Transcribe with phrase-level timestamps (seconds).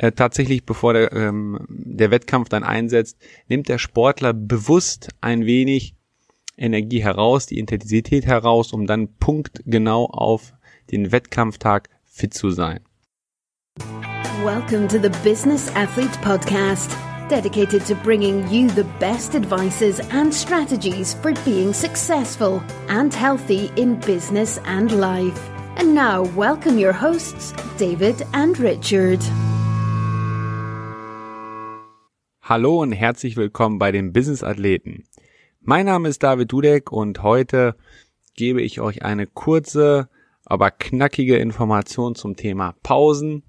[0.00, 3.18] Äh, tatsächlich, bevor der, ähm, der Wettkampf dann einsetzt,
[3.48, 5.94] nimmt der Sportler bewusst ein wenig
[6.56, 10.54] Energie heraus, die Intensität heraus, um dann punktgenau auf
[10.90, 12.80] den Wettkampftag fit zu sein.
[14.42, 16.90] Welcome to the Business Athlete Podcast,
[17.28, 24.00] dedicated to bringing you the best advices and strategies for being successful and healthy in
[24.00, 25.38] business and life.
[25.76, 29.20] And now, welcome your hosts, David and Richard.
[32.50, 35.04] Hallo und herzlich willkommen bei den Business Athleten.
[35.60, 37.76] Mein Name ist David Dudek und heute
[38.34, 40.08] gebe ich euch eine kurze,
[40.46, 43.44] aber knackige Information zum Thema Pausen,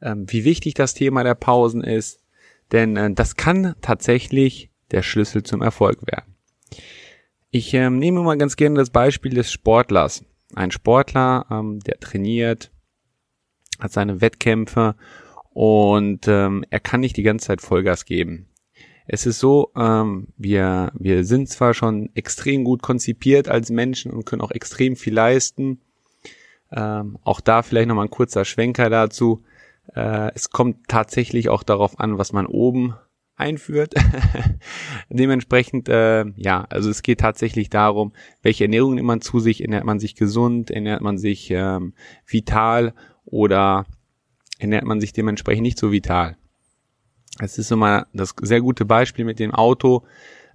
[0.00, 2.20] ähm, wie wichtig das Thema der Pausen ist,
[2.72, 6.34] denn äh, das kann tatsächlich der Schlüssel zum Erfolg werden.
[7.50, 10.24] Ich ähm, nehme mal ganz gerne das Beispiel des Sportlers.
[10.54, 12.70] Ein Sportler, ähm, der trainiert,
[13.78, 14.94] hat seine Wettkämpfe
[15.54, 18.46] und ähm, er kann nicht die ganze Zeit Vollgas geben.
[19.06, 24.24] Es ist so, ähm, wir, wir sind zwar schon extrem gut konzipiert als Menschen und
[24.24, 25.80] können auch extrem viel leisten.
[26.70, 29.42] Ähm, auch da vielleicht nochmal ein kurzer Schwenker dazu.
[29.94, 32.94] Äh, es kommt tatsächlich auch darauf an, was man oben
[33.36, 33.94] einführt.
[35.10, 39.84] Dementsprechend, äh, ja, also es geht tatsächlich darum, welche Ernährung nimmt man zu sich, ernährt
[39.84, 41.94] man sich gesund, ernährt man sich ähm,
[42.26, 42.94] vital
[43.24, 43.84] oder
[44.62, 46.36] ernährt man sich dementsprechend nicht so vital.
[47.40, 50.04] Es ist immer das sehr gute Beispiel mit dem Auto.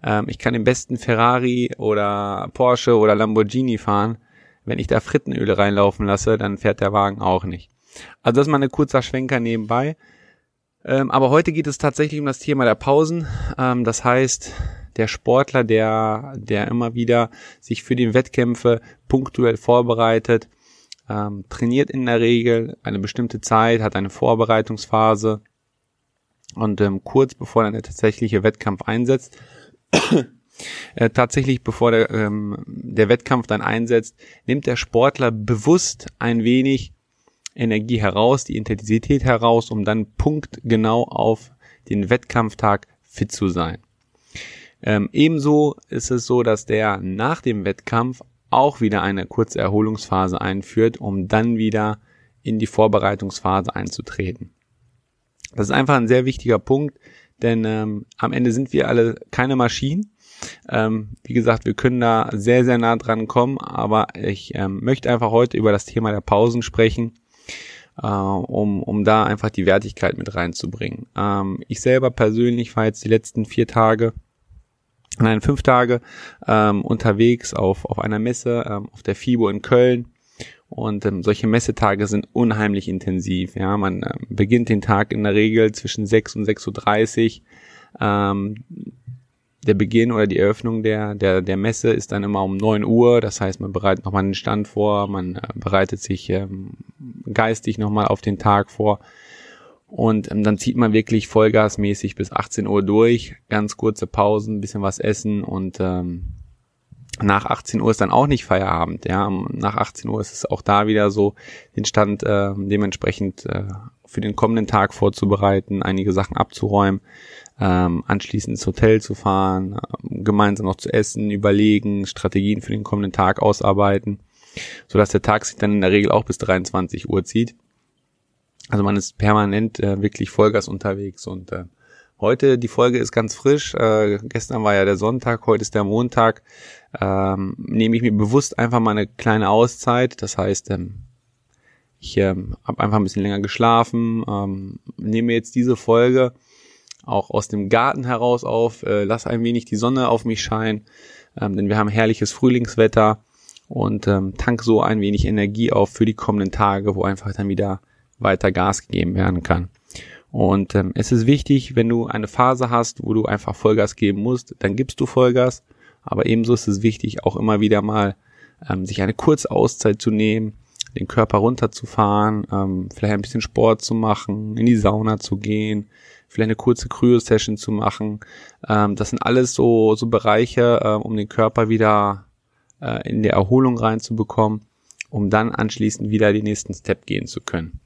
[0.04, 4.18] Ähm, ich kann den besten Ferrari oder Porsche oder Lamborghini fahren.
[4.66, 7.72] Wenn ich da Frittenöl reinlaufen lasse, dann fährt der Wagen auch nicht.
[8.22, 9.96] Also das ist mal ein kurzer Schwenker nebenbei.
[10.86, 13.28] Ähm, aber heute geht es tatsächlich um das Thema der Pausen.
[13.58, 14.54] Ähm, das heißt,
[14.98, 20.48] der Sportler, der, der immer wieder sich für die Wettkämpfe punktuell vorbereitet,
[21.10, 25.42] ähm, trainiert in der Regel eine bestimmte Zeit, hat eine Vorbereitungsphase
[26.56, 29.38] und ähm, kurz bevor dann der tatsächliche Wettkampf einsetzt,
[30.96, 34.16] äh, tatsächlich bevor der, ähm, der Wettkampf dann einsetzt,
[34.46, 36.94] nimmt der Sportler bewusst ein wenig
[37.56, 41.52] Energie heraus, die Intensität heraus, um dann punktgenau auf
[41.90, 43.80] den Wettkampftag fit zu sein.
[44.82, 50.40] Ähm, ebenso ist es so, dass der nach dem Wettkampf auch wieder eine kurze Erholungsphase
[50.40, 52.00] einführt, um dann wieder
[52.44, 54.54] in die Vorbereitungsphase einzutreten.
[55.54, 56.98] Das ist einfach ein sehr wichtiger Punkt,
[57.42, 60.12] denn ähm, am Ende sind wir alle keine Maschinen.
[60.70, 65.12] Ähm, wie gesagt, wir können da sehr, sehr nah dran kommen, aber ich ähm, möchte
[65.12, 67.14] einfach heute über das Thema der Pausen sprechen,
[68.02, 71.08] äh, um, um da einfach die Wertigkeit mit reinzubringen.
[71.16, 74.14] Ähm, ich selber persönlich war jetzt die letzten vier Tage
[75.22, 76.02] nein, fünf Tage
[76.48, 80.08] ähm, unterwegs auf, auf einer Messe, ähm, auf der FIBO in Köln.
[80.70, 83.56] Und ähm, solche Messetage sind unheimlich intensiv.
[83.56, 88.02] Ja, man ähm, beginnt den Tag in der Regel zwischen 6 und 6.30 Uhr.
[88.02, 88.56] Ähm,
[89.66, 93.22] der Beginn oder die Eröffnung der, der, der Messe ist dann immer um 9 Uhr.
[93.22, 96.72] Das heißt, man bereitet nochmal einen Stand vor, man äh, bereitet sich ähm,
[97.32, 99.00] geistig nochmal auf den Tag vor.
[99.88, 104.82] Und ähm, dann zieht man wirklich vollgasmäßig bis 18 Uhr durch, ganz kurze Pausen, bisschen
[104.82, 106.34] was essen und ähm,
[107.20, 109.06] nach 18 Uhr ist dann auch nicht Feierabend.
[109.06, 111.34] Ja, nach 18 Uhr ist es auch da wieder so,
[111.76, 113.64] den Stand äh, dementsprechend äh,
[114.06, 117.02] für den kommenden Tag vorzubereiten, einige Sachen abzuräumen,
[117.60, 122.84] ähm, anschließend ins Hotel zu fahren, äh, gemeinsam noch zu essen, überlegen, Strategien für den
[122.84, 124.20] kommenden Tag ausarbeiten,
[124.88, 127.56] so dass der Tag sich dann in der Regel auch bis 23 Uhr zieht.
[128.70, 131.66] Also man ist permanent äh, wirklich Vollgas unterwegs und äh,
[132.20, 133.74] heute, die Folge ist ganz frisch.
[133.76, 136.44] Äh, gestern war ja der Sonntag, heute ist der Montag.
[137.00, 140.22] Ähm, nehme ich mir bewusst einfach mal eine kleine Auszeit.
[140.22, 141.04] Das heißt, ähm,
[142.00, 146.34] ich ähm, habe einfach ein bisschen länger geschlafen, ähm, nehme jetzt diese Folge
[147.06, 150.86] auch aus dem Garten heraus auf, äh, lass ein wenig die Sonne auf mich scheinen,
[151.40, 153.24] ähm, denn wir haben herrliches Frühlingswetter
[153.70, 157.48] und ähm, tank so ein wenig Energie auf für die kommenden Tage, wo einfach dann
[157.48, 157.82] wieder
[158.20, 159.70] weiter Gas gegeben werden kann.
[160.32, 164.22] Und ähm, es ist wichtig, wenn du eine Phase hast, wo du einfach Vollgas geben
[164.22, 165.64] musst, dann gibst du Vollgas.
[166.04, 168.16] Aber ebenso ist es wichtig, auch immer wieder mal
[168.70, 170.54] ähm, sich eine kurze Auszeit zu nehmen,
[170.98, 175.90] den Körper runterzufahren, ähm, vielleicht ein bisschen Sport zu machen, in die Sauna zu gehen,
[176.28, 178.20] vielleicht eine kurze Kryo-Session zu machen.
[178.68, 182.26] Ähm, das sind alles so, so Bereiche, äh, um den Körper wieder
[182.82, 184.62] äh, in der Erholung reinzubekommen,
[185.10, 187.80] um dann anschließend wieder den nächsten Step gehen zu können.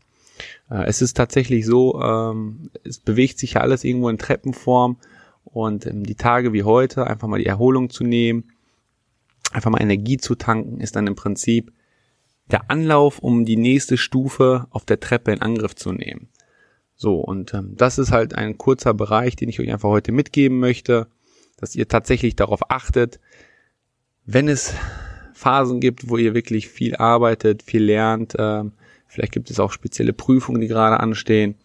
[0.69, 4.97] Äh, es ist tatsächlich so, ähm, es bewegt sich ja alles irgendwo in Treppenform
[5.43, 8.51] und ähm, die Tage wie heute einfach mal die Erholung zu nehmen,
[9.51, 11.71] einfach mal Energie zu tanken, ist dann im Prinzip
[12.49, 16.29] der Anlauf, um die nächste Stufe auf der Treppe in Angriff zu nehmen.
[16.95, 20.59] So, und ähm, das ist halt ein kurzer Bereich, den ich euch einfach heute mitgeben
[20.59, 21.07] möchte,
[21.57, 23.19] dass ihr tatsächlich darauf achtet,
[24.25, 24.73] wenn es
[25.33, 28.73] Phasen gibt, wo ihr wirklich viel arbeitet, viel lernt, ähm,
[29.11, 31.55] vielleicht gibt es auch spezielle Prüfungen, die gerade anstehen,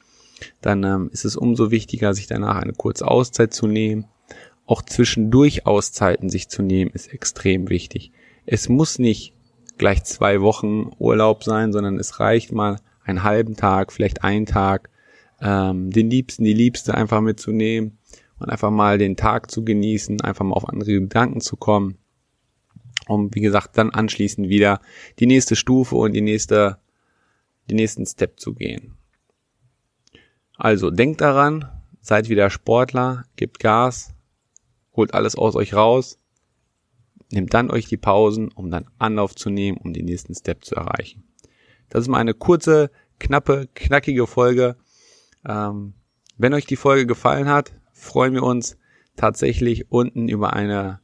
[0.61, 4.07] dann ähm, ist es umso wichtiger, sich danach eine kurze Auszeit zu nehmen.
[4.67, 8.11] Auch zwischendurch Auszeiten sich zu nehmen, ist extrem wichtig.
[8.45, 9.33] Es muss nicht
[9.79, 14.91] gleich zwei Wochen Urlaub sein, sondern es reicht mal einen halben Tag, vielleicht einen Tag,
[15.41, 17.99] ähm, den Liebsten, die Liebste einfach mitzunehmen
[18.41, 21.99] und einfach mal den Tag zu genießen, einfach mal auf andere Gedanken zu kommen,
[23.07, 24.81] um wie gesagt dann anschließend wieder
[25.21, 26.79] die nächste Stufe und die nächste,
[27.69, 28.97] den nächsten Step zu gehen.
[30.57, 31.71] Also denkt daran,
[32.01, 34.15] seid wieder Sportler, gebt Gas,
[34.95, 36.19] holt alles aus euch raus,
[37.31, 40.75] nehmt dann euch die Pausen, um dann Anlauf zu nehmen, um den nächsten Step zu
[40.75, 41.25] erreichen.
[41.89, 44.77] Das ist mal eine kurze, knappe, knackige Folge.
[45.47, 45.95] Ähm,
[46.37, 48.77] wenn euch die Folge gefallen hat, freuen wir uns
[49.17, 51.01] tatsächlich unten über eine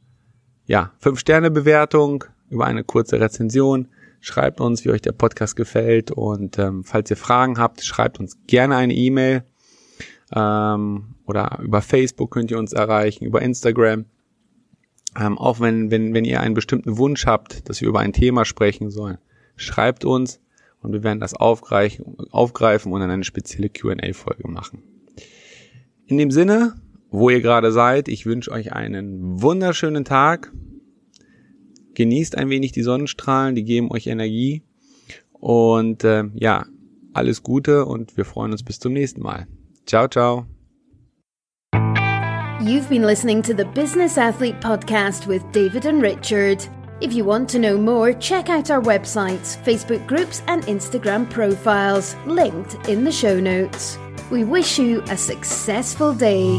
[0.65, 3.89] ja, 5-Sterne-Bewertung, über eine kurze Rezension.
[4.25, 8.37] Schreibt uns, wie euch der Podcast gefällt und ähm, falls ihr Fragen habt, schreibt uns
[8.47, 9.43] gerne eine E-Mail
[10.33, 14.05] ähm, oder über Facebook könnt ihr uns erreichen, über Instagram.
[15.19, 18.45] Ähm, auch wenn, wenn, wenn ihr einen bestimmten Wunsch habt, dass wir über ein Thema
[18.45, 19.17] sprechen sollen,
[19.57, 20.39] schreibt uns
[20.79, 24.83] und wir werden das aufgreifen, aufgreifen und dann eine spezielle Q&A-Folge machen.
[26.05, 26.75] In dem Sinne,
[27.09, 30.53] wo ihr gerade seid, ich wünsche euch einen wunderschönen Tag.
[31.95, 34.63] Genießt ein wenig die Sonnenstrahlen, die geben euch Energie.
[35.33, 36.65] Und äh, ja,
[37.13, 39.47] alles Gute und wir freuen uns bis zum nächsten Mal.
[39.85, 40.45] Ciao, ciao.
[42.61, 46.65] You've been listening to the Business Athlete Podcast with David and Richard.
[47.01, 52.15] If you want to know more, check out our websites, Facebook groups, and Instagram profiles,
[52.25, 53.97] linked in the show notes.
[54.31, 56.57] We wish you a successful day.